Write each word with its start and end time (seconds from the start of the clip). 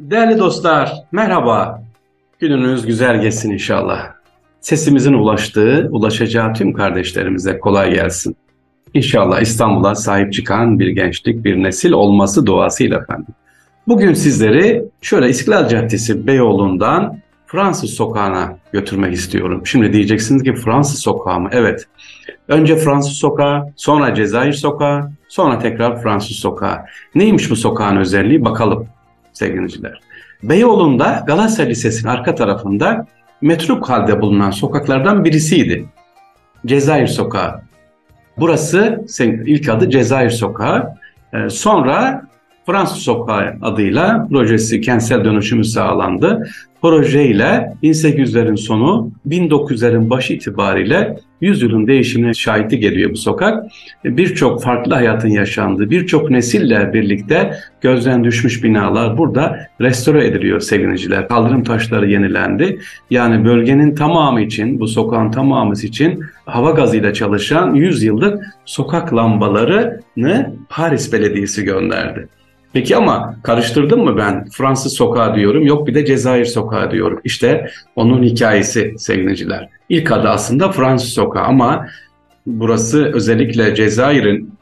Değerli 0.00 0.38
dostlar, 0.38 0.92
merhaba. 1.12 1.82
Gününüz 2.38 2.86
güzel 2.86 3.20
geçsin 3.20 3.50
inşallah. 3.50 4.12
Sesimizin 4.60 5.12
ulaştığı, 5.12 5.88
ulaşacağı 5.90 6.54
tüm 6.54 6.72
kardeşlerimize 6.72 7.58
kolay 7.58 7.94
gelsin. 7.94 8.36
İnşallah 8.94 9.40
İstanbul'a 9.40 9.94
sahip 9.94 10.32
çıkan 10.32 10.78
bir 10.78 10.88
gençlik, 10.88 11.44
bir 11.44 11.62
nesil 11.62 11.92
olması 11.92 12.46
duasıyla 12.46 12.98
efendim. 12.98 13.34
Bugün 13.88 14.14
sizleri 14.14 14.84
şöyle 15.00 15.28
İstiklal 15.28 15.68
Caddesi 15.68 16.26
Beyoğlu'ndan 16.26 17.18
Fransız 17.46 17.90
sokağına 17.90 18.56
götürmek 18.72 19.14
istiyorum. 19.14 19.66
Şimdi 19.66 19.92
diyeceksiniz 19.92 20.42
ki 20.42 20.54
Fransız 20.54 20.98
sokağı 20.98 21.40
mı? 21.40 21.48
Evet. 21.52 21.86
Önce 22.48 22.76
Fransız 22.76 23.12
sokağı, 23.12 23.72
sonra 23.76 24.14
Cezayir 24.14 24.52
sokağı, 24.52 25.10
sonra 25.28 25.58
tekrar 25.58 26.02
Fransız 26.02 26.36
sokağı. 26.36 26.78
Neymiş 27.14 27.50
bu 27.50 27.56
sokağın 27.56 27.96
özelliği 27.96 28.44
bakalım 28.44 28.88
sevgiliciler. 29.34 30.00
Beyoğlu'nda 30.42 31.24
Galatasaray 31.26 31.70
Lisesi'nin 31.70 32.08
arka 32.08 32.34
tarafında 32.34 33.06
metruk 33.40 33.90
halde 33.90 34.20
bulunan 34.20 34.50
sokaklardan 34.50 35.24
birisiydi. 35.24 35.84
Cezayir 36.66 37.06
Sokağı. 37.06 37.60
Burası 38.38 39.04
ilk 39.46 39.68
adı 39.68 39.90
Cezayir 39.90 40.30
Sokağı. 40.30 40.94
Ee, 41.32 41.48
sonra 41.50 42.28
Fransız 42.66 42.98
Sokağı 42.98 43.56
adıyla 43.62 44.26
projesi 44.30 44.80
kentsel 44.80 45.24
dönüşümü 45.24 45.64
sağlandı. 45.64 46.48
Projeyle 46.84 47.72
1800'lerin 47.82 48.56
sonu 48.56 49.10
1900'lerin 49.28 50.10
başı 50.10 50.32
itibariyle 50.32 51.16
yüzyılın 51.40 51.86
değişimine 51.86 52.34
şahitlik 52.34 52.84
ediyor 52.84 53.10
bu 53.10 53.16
sokak. 53.16 53.64
Birçok 54.04 54.62
farklı 54.62 54.94
hayatın 54.94 55.28
yaşandığı, 55.28 55.90
birçok 55.90 56.30
nesille 56.30 56.92
birlikte 56.92 57.54
gözden 57.80 58.24
düşmüş 58.24 58.64
binalar 58.64 59.18
burada 59.18 59.58
restore 59.80 60.26
ediliyor 60.26 60.60
sevgiliciler. 60.60 61.28
Kaldırım 61.28 61.64
taşları 61.64 62.10
yenilendi. 62.10 62.78
Yani 63.10 63.44
bölgenin 63.44 63.94
tamamı 63.94 64.40
için, 64.40 64.80
bu 64.80 64.88
sokağın 64.88 65.30
tamamı 65.30 65.74
için 65.74 66.24
hava 66.46 66.70
gazıyla 66.70 67.12
çalışan 67.12 67.74
100 67.74 68.02
yıllık 68.02 68.44
sokak 68.64 69.14
lambalarını 69.14 70.54
Paris 70.68 71.12
Belediyesi 71.12 71.64
gönderdi. 71.64 72.28
Peki 72.74 72.96
ama 72.96 73.36
karıştırdım 73.42 74.04
mı 74.04 74.16
ben? 74.16 74.48
Fransız 74.52 74.96
sokağı 74.96 75.34
diyorum, 75.34 75.66
yok 75.66 75.86
bir 75.86 75.94
de 75.94 76.06
Cezayir 76.06 76.44
sokağı 76.44 76.90
diyorum. 76.90 77.20
İşte 77.24 77.66
onun 77.96 78.22
hikayesi 78.22 78.94
sevgiliciler. 78.98 79.68
İlk 79.88 80.12
adı 80.12 80.28
aslında 80.28 80.72
Fransız 80.72 81.08
sokağı 81.08 81.44
ama 81.44 81.86
burası 82.46 83.10
özellikle 83.14 83.74
Cezayir'in 83.74 84.54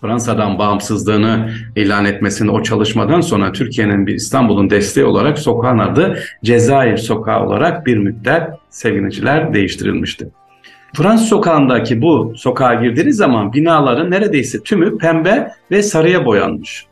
Fransa'dan 0.00 0.58
bağımsızlığını 0.58 1.50
ilan 1.76 2.04
etmesinde 2.04 2.50
o 2.50 2.62
çalışmadan 2.62 3.20
sonra 3.20 3.52
Türkiye'nin 3.52 4.06
bir 4.06 4.14
İstanbul'un 4.14 4.70
desteği 4.70 5.04
olarak 5.04 5.38
sokağın 5.38 5.78
adı 5.78 6.18
Cezayir 6.44 6.96
Sokağı 6.96 7.46
olarak 7.46 7.86
bir 7.86 7.96
müddet 7.96 8.42
sevgiliciler 8.70 9.54
değiştirilmişti. 9.54 10.28
Fransız 10.94 11.28
sokağındaki 11.28 12.02
bu 12.02 12.32
sokağa 12.36 12.74
girdiğiniz 12.74 13.16
zaman 13.16 13.52
binaların 13.52 14.10
neredeyse 14.10 14.62
tümü 14.62 14.98
pembe 14.98 15.48
ve 15.70 15.82
sarıya 15.82 16.26
boyanmış 16.26 16.89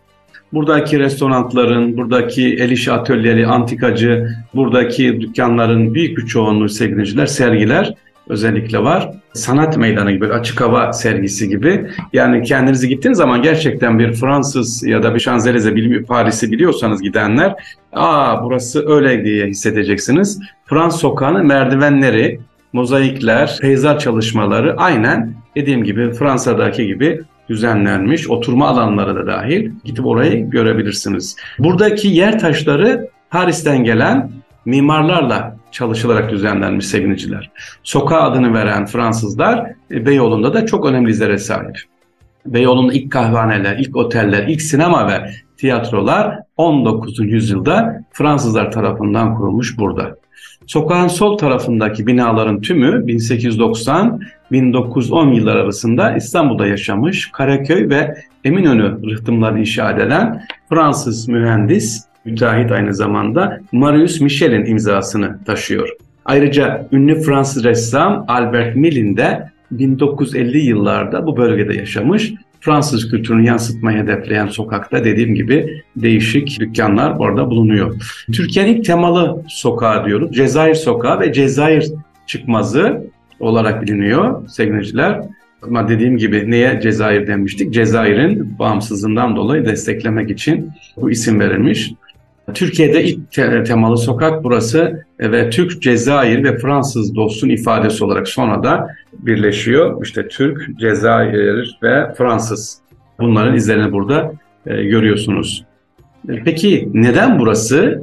buradaki 0.53 0.99
restoranların, 0.99 1.97
buradaki 1.97 2.57
el 2.57 2.71
işi 2.71 2.93
atölyeleri, 2.93 3.47
antikacı, 3.47 4.29
buradaki 4.55 5.21
dükkanların 5.21 5.95
büyük 5.95 6.19
bir 6.19 6.27
çoğunluğu 6.27 6.69
sevgiliciler, 6.69 7.27
sergiler 7.27 7.95
özellikle 8.29 8.79
var. 8.79 9.11
Sanat 9.33 9.77
meydanı 9.77 10.13
gibi, 10.13 10.27
açık 10.27 10.61
hava 10.61 10.93
sergisi 10.93 11.49
gibi. 11.49 11.87
Yani 12.13 12.43
kendinizi 12.43 12.89
gittiğiniz 12.89 13.19
zaman 13.19 13.43
gerçekten 13.43 13.99
bir 13.99 14.13
Fransız 14.13 14.83
ya 14.83 15.03
da 15.03 15.15
bir 15.15 15.21
Şanzelize, 15.21 16.03
Paris'i 16.03 16.53
biliyorsanız 16.53 17.03
gidenler, 17.03 17.55
aa 17.93 18.45
burası 18.45 18.89
öyle 18.89 19.25
diye 19.25 19.47
hissedeceksiniz. 19.47 20.41
Fransız 20.67 21.01
sokağının 21.01 21.47
merdivenleri, 21.47 22.41
mozaikler, 22.73 23.59
peyzaj 23.61 24.03
çalışmaları 24.03 24.77
aynen 24.77 25.35
dediğim 25.57 25.85
gibi 25.85 26.13
Fransa'daki 26.13 26.87
gibi 26.87 27.21
düzenlenmiş. 27.49 28.31
Oturma 28.31 28.69
alanları 28.69 29.17
da 29.17 29.27
dahil. 29.27 29.71
Gidip 29.85 30.07
orayı 30.07 30.51
görebilirsiniz. 30.51 31.37
Buradaki 31.59 32.09
yer 32.09 32.39
taşları 32.39 33.09
Paris'ten 33.31 33.85
gelen 33.85 34.31
mimarlarla 34.65 35.57
çalışılarak 35.73 36.31
düzenlenmiş 36.31 36.87
seviniciler. 36.87 37.51
Sokağa 37.83 38.23
adını 38.23 38.55
veren 38.55 38.87
Fransızlar 38.87 39.73
e, 39.91 40.07
Beyoğlu'nda 40.07 40.55
da 40.55 40.67
çok 40.67 40.87
önemli 40.87 41.11
izlere 41.11 41.39
sahip. 41.39 41.79
Beyoğlu'nun 42.47 42.91
ilk 42.91 43.13
kahvehaneler, 43.13 43.79
ilk 43.79 43.97
oteller, 43.97 44.49
ilk 44.49 44.63
sinema 44.63 45.09
ve 45.09 45.31
tiyatrolar 45.57 46.39
19. 46.57 47.19
yüzyılda 47.19 48.05
Fransızlar 48.13 48.73
tarafından 48.73 49.35
kurulmuş 49.35 49.79
burada. 49.79 50.17
Sokağın 50.67 51.09
sol 51.09 51.39
tarafındaki 51.39 52.07
binaların 52.07 52.61
tümü 52.61 53.05
1890-1910 53.07 55.35
yıllar 55.35 55.57
arasında 55.57 56.17
İstanbul'da 56.17 56.67
yaşamış 56.67 57.31
Karaköy 57.33 57.89
ve 57.89 58.15
Eminönü 58.45 59.11
rıhtımlarını 59.11 59.61
inşa 59.61 59.93
eden 59.93 60.43
Fransız 60.69 61.29
mühendis, 61.29 62.05
müteahhit 62.25 62.73
aynı 62.73 62.95
zamanda 62.95 63.61
Marius 63.73 64.21
Michel'in 64.21 64.67
imzasını 64.67 65.45
taşıyor. 65.45 65.89
Ayrıca 66.25 66.89
ünlü 66.93 67.21
Fransız 67.21 67.65
ressam 67.65 68.25
Albert 68.29 68.77
Millin 68.77 69.17
de 69.17 69.51
1950 69.71 70.59
yıllarda 70.59 71.27
bu 71.27 71.37
bölgede 71.37 71.75
yaşamış 71.75 72.33
Fransız 72.61 73.11
kültürünü 73.11 73.47
yansıtmayı 73.47 73.99
hedefleyen 73.99 74.47
sokakta 74.47 75.05
dediğim 75.05 75.35
gibi 75.35 75.83
değişik 75.97 76.61
dükkanlar 76.61 77.17
orada 77.19 77.51
bulunuyor. 77.51 77.95
Türkiye'nin 78.33 78.75
ilk 78.75 78.85
temalı 78.85 79.43
sokağı 79.49 80.07
diyoruz. 80.07 80.33
Cezayir 80.33 80.75
Sokağı 80.75 81.21
ve 81.21 81.33
Cezayir 81.33 81.87
çıkmazı 82.27 83.03
olarak 83.41 83.83
biliniyor 83.83 84.49
sevgiliciler. 84.49 85.21
Ama 85.63 85.89
dediğim 85.89 86.17
gibi 86.17 86.51
neye 86.51 86.81
Cezayir 86.83 87.27
demiştik? 87.27 87.75
Cezayir'in 87.75 88.59
bağımsızlığından 88.59 89.37
dolayı 89.37 89.65
desteklemek 89.65 90.31
için 90.31 90.71
bu 90.97 91.11
isim 91.11 91.41
verilmiş. 91.41 91.93
Türkiye'de 92.55 93.05
ilk 93.05 93.33
te- 93.33 93.65
temalı 93.65 93.99
sokak 93.99 94.45
burası 94.45 95.05
ve 95.21 95.51
Türk, 95.51 95.83
Cezayir 95.83 96.45
ve 96.45 96.59
Fransız 96.59 97.15
dostun 97.15 97.49
ifadesi 97.49 98.05
olarak 98.05 98.29
sonra 98.29 98.63
da 98.63 98.89
birleşiyor. 99.13 100.05
İşte 100.05 100.29
Türk, 100.29 100.79
Cezayir 100.79 101.79
ve 101.83 102.15
Fransız. 102.15 102.79
Bunların 103.21 103.57
izlerini 103.57 103.93
burada 103.93 104.33
e, 104.67 104.85
görüyorsunuz. 104.85 105.65
E, 106.29 106.43
peki 106.45 106.89
neden 106.95 107.39
burası? 107.39 108.03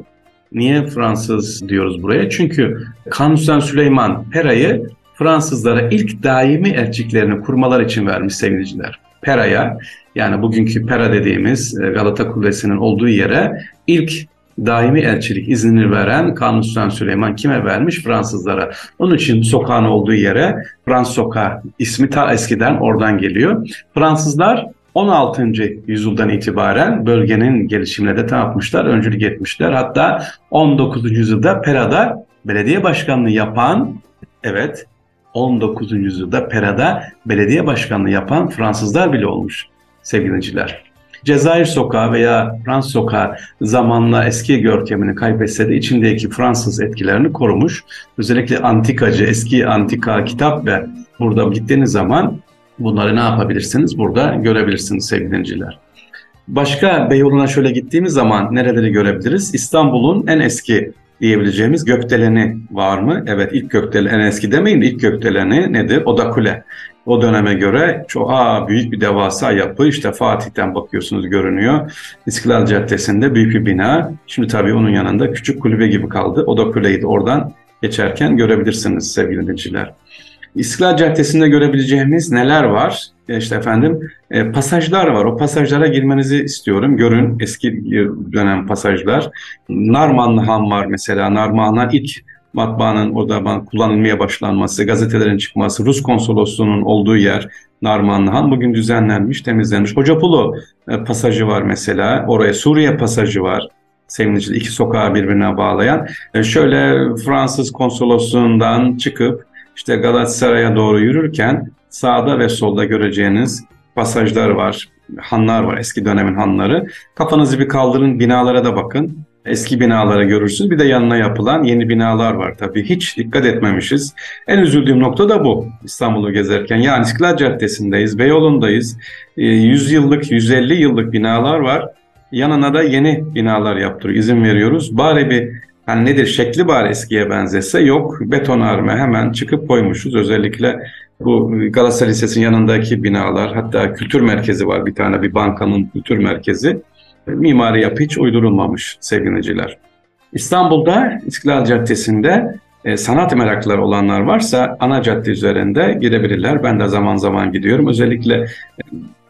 Niye 0.52 0.86
Fransız 0.86 1.70
diyoruz 1.70 2.04
buraya? 2.04 2.30
Çünkü 2.30 2.88
Kanuni 3.10 3.62
Süleyman 3.62 4.30
Pera'yı 4.30 4.88
Fransızlara 5.16 5.82
ilk 5.82 6.24
daimi 6.24 6.70
elçiklerini 6.70 7.42
kurmalar 7.42 7.82
için 7.82 8.08
vermiş 8.08 8.36
sevgiliciler. 8.36 9.00
Pera'ya 9.22 9.78
yani 10.16 10.42
bugünkü 10.42 10.86
Pera 10.86 11.14
dediğimiz 11.14 11.80
e, 11.80 11.90
Galata 11.90 12.32
Kulesi'nin 12.32 12.78
olduğu 12.78 13.10
yere 13.10 13.62
ilk 13.88 14.12
daimi 14.60 15.00
elçilik 15.00 15.50
iznini 15.50 15.92
veren 15.92 16.36
Kanuni 16.36 16.64
Sultan 16.64 16.90
Süleyman 16.90 17.36
kime 17.36 17.66
vermiş? 17.66 18.04
Fransızlara. 18.04 18.72
Onun 19.00 19.16
için 19.16 19.42
sokağın 19.42 19.86
olduğu 19.86 20.14
yere 20.14 20.64
Frans 20.86 21.10
Sokağı 21.10 21.62
ismi 21.80 22.10
ta 22.10 22.34
eskiden 22.34 22.78
oradan 22.78 23.18
geliyor. 23.18 23.68
Fransızlar 23.94 24.66
16. 24.94 25.52
yüzyıldan 25.88 26.30
itibaren 26.30 27.06
bölgenin 27.06 27.68
gelişimine 27.68 28.18
de 28.18 28.26
tanıtmışlar, 28.26 28.86
öncülük 28.86 29.22
etmişler. 29.22 29.72
Hatta 29.72 30.24
19. 30.52 31.12
yüzyılda 31.12 31.62
Pera'da 31.62 32.26
belediye 32.46 32.84
başkanlığı 32.84 33.30
yapan, 33.30 33.96
evet 34.44 34.86
19. 35.34 35.92
yüzyılda 35.92 36.48
Pera'da 36.48 37.04
belediye 37.26 37.66
başkanlığı 37.68 38.10
yapan 38.10 38.50
Fransızlar 38.50 39.14
bile 39.14 39.28
olmuş 39.28 39.66
sevgiliciler. 40.02 40.85
Cezayir 41.26 41.66
sokağı 41.66 42.12
veya 42.12 42.60
Fransız 42.66 42.92
sokağı 42.92 43.36
zamanla 43.62 44.26
eski 44.26 44.60
görkemini 44.60 45.16
kaybetse 45.16 45.70
de 45.70 45.76
içindeki 45.76 46.30
Fransız 46.30 46.82
etkilerini 46.82 47.34
korumuş. 47.34 47.84
Özellikle 48.18 48.60
antikacı, 48.60 49.24
eski 49.24 49.68
antika 49.68 50.26
kitap 50.26 50.66
ve 50.66 50.86
burada 51.20 51.44
gittiğiniz 51.44 51.92
zaman 51.92 52.40
bunları 52.80 53.16
ne 53.16 53.20
yapabilirsiniz? 53.20 53.98
Burada 53.98 54.36
görebilirsiniz 54.36 55.06
sevgili 55.06 55.28
dinleyiciler. 55.28 55.80
Başka 56.48 57.10
Beyoğlu'na 57.10 57.48
şöyle 57.48 57.72
gittiğimiz 57.72 58.14
zaman 58.14 58.56
nereleri 58.56 58.92
görebiliriz? 58.92 59.56
İstanbul'un 59.56 60.28
en 60.28 60.40
eski 60.40 60.92
diyebileceğimiz 61.22 61.86
gökdeleni 61.86 62.58
var 62.72 62.98
mı? 62.98 63.24
Evet 63.28 63.50
ilk 63.54 63.72
gökdelen 63.72 64.20
en 64.20 64.26
eski 64.26 64.52
demeyin 64.52 64.82
ilk 64.82 65.00
gökdeleni 65.00 65.74
nedir? 65.74 66.04
O 66.06 66.18
da 66.18 66.30
kule. 66.30 66.64
O 67.06 67.22
döneme 67.22 67.54
göre 67.54 68.06
çok 68.08 68.32
aa, 68.32 68.68
büyük 68.68 68.92
bir 68.92 69.02
devasa 69.02 69.52
yapı 69.52 69.88
işte 69.88 70.12
Fatih'ten 70.12 70.76
bakıyorsunuz 70.76 71.30
görünüyor. 71.30 71.92
İstiklal 72.28 72.66
Caddesi'nde 72.66 73.36
büyük 73.36 73.54
bir 73.54 73.66
bina. 73.66 74.12
Şimdi 74.28 74.48
tabii 74.48 74.74
onun 74.74 74.90
yanında 74.90 75.32
küçük 75.32 75.62
kulübe 75.62 75.88
gibi 75.88 76.10
kaldı. 76.10 76.44
O 76.48 76.58
da 76.58 76.72
kuleydi. 76.72 77.08
Oradan 77.08 77.54
geçerken 77.82 78.38
görebilirsiniz 78.38 79.12
sevgili 79.12 79.42
dinleyiciler. 79.42 79.94
İstiklal 80.56 80.98
Caddesi'nde 80.98 81.50
görebileceğimiz 81.50 82.32
neler 82.32 82.64
var? 82.64 83.15
E, 83.30 83.38
işte 83.38 83.56
efendim 83.56 84.12
e, 84.32 84.52
pasajlar 84.52 85.08
var. 85.08 85.26
O 85.26 85.38
pasajlara 85.38 85.88
girmenizi 85.88 86.44
istiyorum. 86.44 86.98
Görün 86.98 87.38
eski 87.40 87.86
dönem 88.34 88.68
pasajlar. 88.68 89.30
Narmanlı 89.70 90.42
Han 90.42 90.72
var 90.72 90.86
mesela. 90.86 91.34
Narman'a 91.34 91.90
ilk 91.92 92.26
matbaanın 92.54 93.12
orada 93.12 93.66
kullanılmaya 93.66 94.20
başlanması, 94.20 94.86
gazetelerin 94.86 95.38
çıkması, 95.38 95.86
Rus 95.86 96.02
konsolosluğunun 96.02 96.82
olduğu 96.82 97.18
yer 97.18 97.50
Narmanlı 97.82 98.32
Han 98.32 98.52
bugün 98.52 98.74
düzenlenmiş, 98.74 99.42
temizlenmiş. 99.42 99.98
Hocapulo 99.98 100.56
e, 100.90 101.04
pasajı 101.04 101.48
var 101.48 101.62
mesela. 101.62 102.26
Oraya 102.28 102.54
Suriye 102.54 102.98
pasajı 102.98 103.42
var. 103.42 103.68
Sevinici 104.08 104.56
iki 104.56 104.72
sokağı 104.72 105.16
birbirine 105.16 105.58
bağlayan. 105.58 106.08
E, 106.34 106.44
şöyle 106.44 107.16
Fransız 107.16 107.72
konsolosluğundan 107.72 108.98
çıkıp 108.98 109.46
işte 109.76 109.96
Galatasaray'a 109.96 110.76
doğru 110.76 111.00
yürürken 111.00 111.72
sağda 111.96 112.40
ve 112.40 112.50
solda 112.50 112.86
göreceğiniz 112.86 113.66
pasajlar 113.96 114.50
var, 114.50 114.90
hanlar 115.18 115.64
var, 115.64 115.78
eski 115.78 116.06
dönemin 116.06 116.36
hanları. 116.36 116.88
Kafanızı 117.16 117.60
bir 117.60 117.68
kaldırın, 117.68 118.20
binalara 118.20 118.66
da 118.66 118.76
bakın. 118.76 119.18
Eski 119.46 119.80
binaları 119.80 120.24
görürsünüz. 120.24 120.72
Bir 120.72 120.80
de 120.80 120.86
yanına 120.86 121.18
yapılan 121.18 121.64
yeni 121.64 121.90
binalar 121.90 122.34
var 122.34 122.56
tabii. 122.58 122.84
Hiç 122.84 123.18
dikkat 123.18 123.46
etmemişiz. 123.46 124.14
En 124.48 124.60
üzüldüğüm 124.60 125.00
nokta 125.00 125.30
da 125.30 125.46
bu 125.46 125.68
İstanbul'u 125.84 126.32
gezerken. 126.32 126.78
Yani 126.78 127.04
İstiklal 127.04 127.38
Caddesi'ndeyiz, 127.38 128.20
Beyoğlu'ndayız. 128.20 128.98
100 129.38 129.92
ee, 129.92 129.96
yıllık, 129.96 130.32
150 130.32 130.74
yıllık 130.82 131.14
binalar 131.14 131.60
var. 131.60 131.90
Yanına 132.32 132.74
da 132.74 132.84
yeni 132.84 133.36
binalar 133.36 133.76
yaptırıyor, 133.76 134.20
izin 134.20 134.44
veriyoruz. 134.44 134.98
Bari 134.98 135.30
bir 135.30 135.50
hani 135.86 136.06
nedir 136.06 136.26
şekli 136.26 136.68
bari 136.68 136.90
eskiye 136.90 137.30
benzese 137.30 137.80
yok. 137.80 138.18
Betonarme 138.22 138.98
hemen 138.98 139.32
çıkıp 139.32 139.68
koymuşuz. 139.68 140.16
Özellikle 140.16 140.80
bu 141.20 141.52
Galatasaray 141.72 142.12
Lisesi'nin 142.12 142.46
yanındaki 142.46 143.04
binalar 143.04 143.56
hatta 143.56 143.94
kültür 143.94 144.22
merkezi 144.22 144.68
var 144.68 144.86
bir 144.86 144.96
tane 144.96 145.22
bir 145.22 145.34
bankanın 145.34 145.84
kültür 145.94 146.18
merkezi. 146.18 146.82
Mimari 147.28 147.82
yapı 147.82 148.04
hiç 148.04 148.18
uydurulmamış 148.18 148.98
sevgiliciler. 149.00 149.78
İstanbul'da 150.34 151.22
İstiklal 151.26 151.66
Caddesi'nde 151.66 152.60
e, 152.86 152.98
sanat 152.98 153.36
meraklıları 153.36 153.84
olanlar 153.84 154.22
varsa 154.22 154.78
ana 154.80 155.02
cadde 155.02 155.32
üzerinde 155.32 155.98
gidebilirler. 156.02 156.64
Ben 156.64 156.80
de 156.80 156.88
zaman 156.88 157.16
zaman 157.16 157.52
gidiyorum. 157.52 157.88
Özellikle 157.88 158.36
e, 158.36 158.84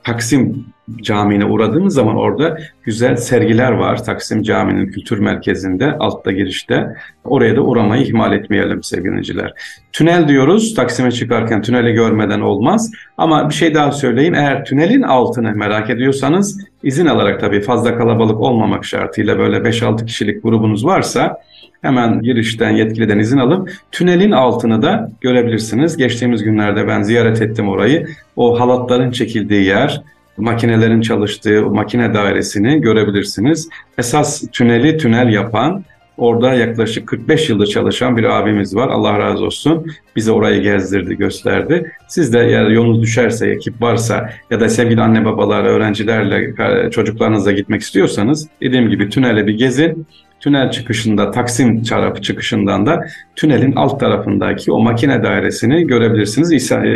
Taksim 0.05 0.65
Camii'ne 1.01 1.45
uğradığımız 1.45 1.93
zaman 1.93 2.15
orada 2.15 2.57
güzel 2.83 3.15
sergiler 3.15 3.71
var. 3.71 4.03
Taksim 4.03 4.43
Camii'nin 4.43 4.91
kültür 4.91 5.19
merkezinde, 5.19 5.97
altta 5.99 6.31
girişte. 6.31 6.87
Oraya 7.23 7.55
da 7.55 7.61
uğramayı 7.61 8.03
ihmal 8.03 8.33
etmeyelim 8.33 8.83
sevgiliciler. 8.83 9.53
Tünel 9.93 10.27
diyoruz. 10.27 10.73
Taksim'e 10.73 11.11
çıkarken 11.11 11.61
tüneli 11.61 11.93
görmeden 11.93 12.41
olmaz. 12.41 12.91
Ama 13.17 13.49
bir 13.49 13.53
şey 13.53 13.75
daha 13.75 13.91
söyleyeyim. 13.91 14.33
Eğer 14.33 14.65
tünelin 14.65 15.01
altını 15.01 15.51
merak 15.51 15.89
ediyorsanız 15.89 16.61
izin 16.83 17.05
alarak 17.05 17.39
tabii 17.39 17.61
fazla 17.61 17.97
kalabalık 17.97 18.39
olmamak 18.39 18.85
şartıyla 18.85 19.39
böyle 19.39 19.57
5-6 19.57 20.05
kişilik 20.05 20.43
grubunuz 20.43 20.85
varsa 20.85 21.37
hemen 21.85 22.21
girişten 22.21 22.69
yetkiliden 22.69 23.19
izin 23.19 23.37
alıp 23.37 23.71
tünelin 23.91 24.31
altını 24.31 24.81
da 24.81 25.11
görebilirsiniz. 25.21 25.97
Geçtiğimiz 25.97 26.43
günlerde 26.43 26.87
ben 26.87 27.01
ziyaret 27.01 27.41
ettim 27.41 27.69
orayı. 27.69 28.07
O 28.35 28.59
halatların 28.59 29.11
çekildiği 29.11 29.65
yer, 29.65 30.01
makinelerin 30.37 31.01
çalıştığı 31.01 31.65
makine 31.65 32.13
dairesini 32.13 32.81
görebilirsiniz. 32.81 33.69
Esas 33.97 34.43
tüneli 34.51 34.97
tünel 34.97 35.33
yapan 35.33 35.83
Orada 36.17 36.53
yaklaşık 36.53 37.07
45 37.07 37.49
yıldır 37.49 37.67
çalışan 37.67 38.17
bir 38.17 38.23
abimiz 38.23 38.75
var. 38.75 38.89
Allah 38.89 39.19
razı 39.19 39.45
olsun. 39.45 39.85
Bize 40.15 40.31
orayı 40.31 40.61
gezdirdi, 40.61 41.17
gösterdi. 41.17 41.91
Siz 42.07 42.33
de 42.33 42.39
eğer 42.39 42.69
yolunuz 42.69 43.01
düşerse, 43.01 43.49
ekip 43.49 43.81
varsa 43.81 44.29
ya 44.51 44.59
da 44.59 44.69
sevgili 44.69 45.01
anne 45.01 45.25
babalar, 45.25 45.63
öğrencilerle, 45.63 46.53
çocuklarınızla 46.91 47.51
gitmek 47.51 47.81
istiyorsanız 47.81 48.47
dediğim 48.61 48.89
gibi 48.89 49.09
tünele 49.09 49.47
bir 49.47 49.57
gezin. 49.57 50.07
Tünel 50.45 50.71
çıkışında, 50.71 51.31
Taksim 51.31 51.83
çarapı 51.83 52.21
çıkışından 52.21 52.85
da 52.85 53.05
tünelin 53.35 53.75
alt 53.75 53.99
tarafındaki 53.99 54.71
o 54.71 54.79
makine 54.79 55.23
dairesini 55.23 55.87
görebilirsiniz. 55.87 56.51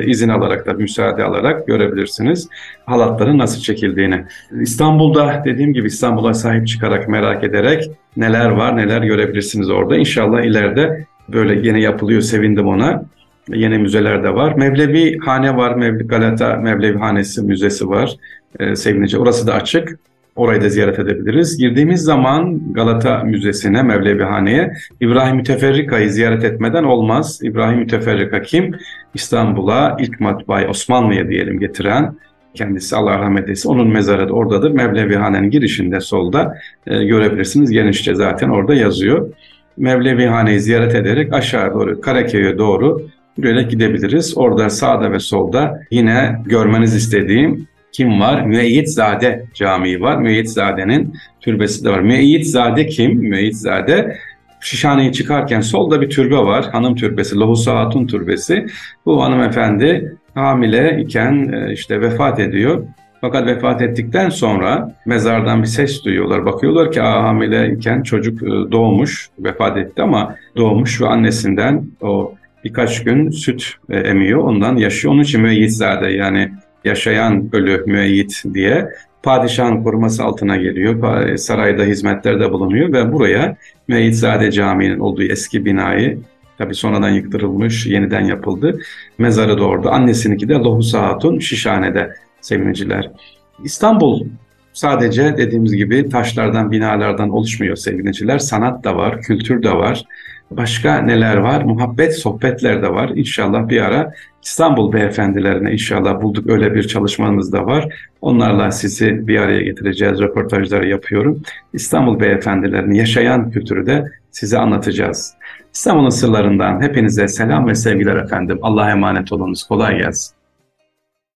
İzin 0.06 0.30
alarak 0.30 0.66
da 0.66 0.74
müsaade 0.74 1.24
alarak 1.24 1.68
görebilirsiniz 1.68 2.50
halatların 2.86 3.38
nasıl 3.38 3.62
çekildiğini. 3.62 4.26
İstanbul'da 4.62 5.42
dediğim 5.46 5.74
gibi 5.74 5.88
İstanbul'a 5.88 6.34
sahip 6.34 6.68
çıkarak 6.68 7.08
merak 7.10 7.44
ederek 7.44 7.92
neler 8.18 8.50
var 8.50 8.78
neler 8.78 9.02
görebilirsiniz 9.02 9.70
orada. 9.70 9.98
İnşallah 9.98 10.42
ileride 10.42 11.06
böyle 11.30 11.68
yine 11.68 11.82
yapılıyor 11.82 12.22
sevindim 12.22 12.68
ona. 12.68 13.04
Yeni 13.48 13.78
müzeler 13.78 14.24
de 14.24 14.36
var. 14.36 14.54
Mevlevi 14.54 15.18
Hane 15.18 15.58
var. 15.58 15.76
Mevlevi 15.76 16.08
Galata 16.08 16.56
Mevlevi 16.56 16.98
Hanesi 16.98 17.42
Müzesi 17.42 17.90
var. 17.90 18.16
Ee, 18.60 18.76
sevinici. 18.76 19.18
Orası 19.18 19.48
da 19.48 19.54
açık. 19.54 20.00
Orayı 20.40 20.62
da 20.62 20.70
ziyaret 20.70 21.00
edebiliriz. 21.00 21.58
Girdiğimiz 21.58 22.02
zaman 22.02 22.74
Galata 22.74 23.24
Müzesi'ne, 23.24 23.84
Mevlevihane'ye 23.84 24.74
İbrahim 25.02 25.36
Müteferrika'yı 25.36 26.10
ziyaret 26.10 26.44
etmeden 26.44 26.84
olmaz. 26.84 27.40
İbrahim 27.44 27.80
Müteferrika 27.80 28.42
kim? 28.42 28.76
İstanbul'a 29.14 29.98
ilk 30.00 30.20
matbaayı 30.20 30.68
Osmanlı'ya 30.68 31.30
diyelim 31.30 31.60
getiren 31.60 32.16
kendisi 32.54 32.96
Allah 32.96 33.20
rahmet 33.20 33.44
eylesin. 33.44 33.70
Onun 33.70 33.88
mezarı 33.88 34.30
da 34.30 34.34
oradadır. 34.34 34.72
Mevlevihane'nin 34.72 35.50
girişinde 35.50 36.00
solda 36.00 36.58
e, 36.88 37.04
görebilirsiniz. 37.06 37.72
Genişçe 37.72 38.16
zaten 38.16 38.50
orada 38.50 38.76
yazıyor. 38.76 39.34
Mevlevihane'yi 39.78 40.60
ziyaret 40.60 40.96
ederek 40.96 41.34
aşağı 41.34 41.74
doğru 41.74 42.02
Karaköy'e 42.02 42.58
doğru 42.58 43.02
yürüyerek 43.38 43.72
gidebiliriz. 43.72 44.38
Orada 44.38 44.70
sağda 44.70 45.12
ve 45.12 45.20
solda 45.20 45.80
yine 45.92 46.42
görmeniz 46.46 46.96
istediğim 46.96 47.68
kim 47.92 48.20
var? 48.20 48.42
Müeyyidzade 48.42 49.46
Camii 49.54 50.02
var. 50.02 50.18
Müeyyidzade'nin 50.18 51.14
türbesi 51.42 51.86
de 51.86 51.90
var. 51.90 52.00
Müeyyidzade 52.00 52.88
kim? 52.88 53.16
Müeyyidzade 53.16 54.18
Şişhane'yi 54.62 55.12
çıkarken 55.14 55.62
solda 55.62 56.02
bir 56.02 56.10
türbe 56.10 56.38
var. 56.38 56.66
Hanım 56.72 56.96
türbesi, 56.96 57.36
Lohusa 57.36 57.76
Hatun 57.76 58.08
türbesi. 58.08 58.66
Bu 59.06 59.24
hanımefendi 59.24 60.16
hamile 60.36 61.02
iken 61.02 61.54
e, 61.54 61.74
işte 61.74 62.02
vefat 62.02 62.40
ediyor. 62.40 62.84
Fakat 63.22 63.48
vefat 63.48 63.82
ettikten 63.82 64.30
sonra 64.30 64.96
mezardan 65.06 65.62
bir 65.62 65.68
ses 65.68 66.06
duyuyorlar. 66.06 66.46
Bakıyorlar 66.46 66.92
ki 66.92 67.00
hamile 67.00 67.74
iken 67.74 68.04
çocuk 68.04 68.44
e, 68.44 68.46
doğmuş, 68.48 69.30
vefat 69.40 69.78
etti 69.78 70.02
ama 70.02 70.36
doğmuş 70.58 71.02
ve 71.02 71.08
annesinden 71.08 71.86
o 72.02 72.34
birkaç 72.64 73.04
gün 73.04 73.30
süt 73.30 73.74
e, 73.90 73.98
emiyor. 73.98 74.40
Ondan 74.40 74.76
yaşıyor. 74.76 75.14
Onun 75.14 75.22
için 75.22 75.42
müeyyidzade 75.42 76.08
yani 76.08 76.52
yaşayan 76.86 77.50
ölü 77.54 77.84
müeyyit 77.88 78.44
diye 78.54 78.90
padişahın 79.24 79.84
koruması 79.84 80.24
altına 80.24 80.58
geliyor. 80.58 81.38
Sarayda 81.38 81.84
hizmetlerde 81.84 82.52
bulunuyor 82.52 82.94
ve 82.94 83.14
buraya 83.14 83.58
Müeyyitzade 83.88 84.52
Camii'nin 84.52 85.00
olduğu 85.00 85.24
eski 85.24 85.66
binayı 85.66 86.20
tabi 86.58 86.76
sonradan 86.76 87.10
yıktırılmış, 87.10 87.86
yeniden 87.86 88.26
yapıldı. 88.26 88.80
Mezarı 89.18 89.58
da 89.58 89.64
orada. 89.64 89.92
Annesininki 89.92 90.50
de 90.50 90.54
Lohusa 90.54 91.02
Hatun 91.02 91.40
Şişhane'de 91.40 92.14
sevgiliciler. 92.42 93.12
İstanbul 93.64 94.26
sadece 94.80 95.38
dediğimiz 95.38 95.76
gibi 95.76 96.10
taşlardan, 96.10 96.72
binalardan 96.72 97.30
oluşmuyor 97.30 97.76
sevgiliciler. 97.76 98.40
Sanat 98.40 98.84
da 98.84 98.98
var, 98.98 99.22
kültür 99.22 99.64
de 99.64 99.72
var. 99.72 100.06
Başka 100.52 101.02
neler 101.02 101.38
var? 101.38 101.62
Muhabbet, 101.62 102.20
sohbetler 102.20 102.84
de 102.84 102.90
var. 102.90 103.12
İnşallah 103.16 103.70
bir 103.70 103.82
ara 103.82 104.14
İstanbul 104.44 104.94
beyefendilerine 104.94 105.72
inşallah 105.72 106.22
bulduk 106.22 106.50
öyle 106.50 106.76
bir 106.76 106.84
çalışmamız 106.84 107.54
da 107.54 107.66
var. 107.66 108.10
Onlarla 108.22 108.72
sizi 108.72 109.28
bir 109.28 109.40
araya 109.40 109.62
getireceğiz, 109.62 110.20
röportajları 110.20 110.88
yapıyorum. 110.88 111.42
İstanbul 111.74 112.20
beyefendilerini 112.20 112.98
yaşayan 112.98 113.52
kültürü 113.52 113.86
de 113.86 114.04
size 114.32 114.58
anlatacağız. 114.58 115.34
İstanbul'un 115.74 116.10
sırlarından 116.10 116.82
hepinize 116.82 117.28
selam 117.28 117.68
ve 117.68 117.76
sevgiler 117.76 118.16
efendim. 118.16 118.60
Allah'a 118.62 118.92
emanet 118.92 119.32
olunuz. 119.32 119.64
Kolay 119.64 119.98
gelsin. 119.98 120.39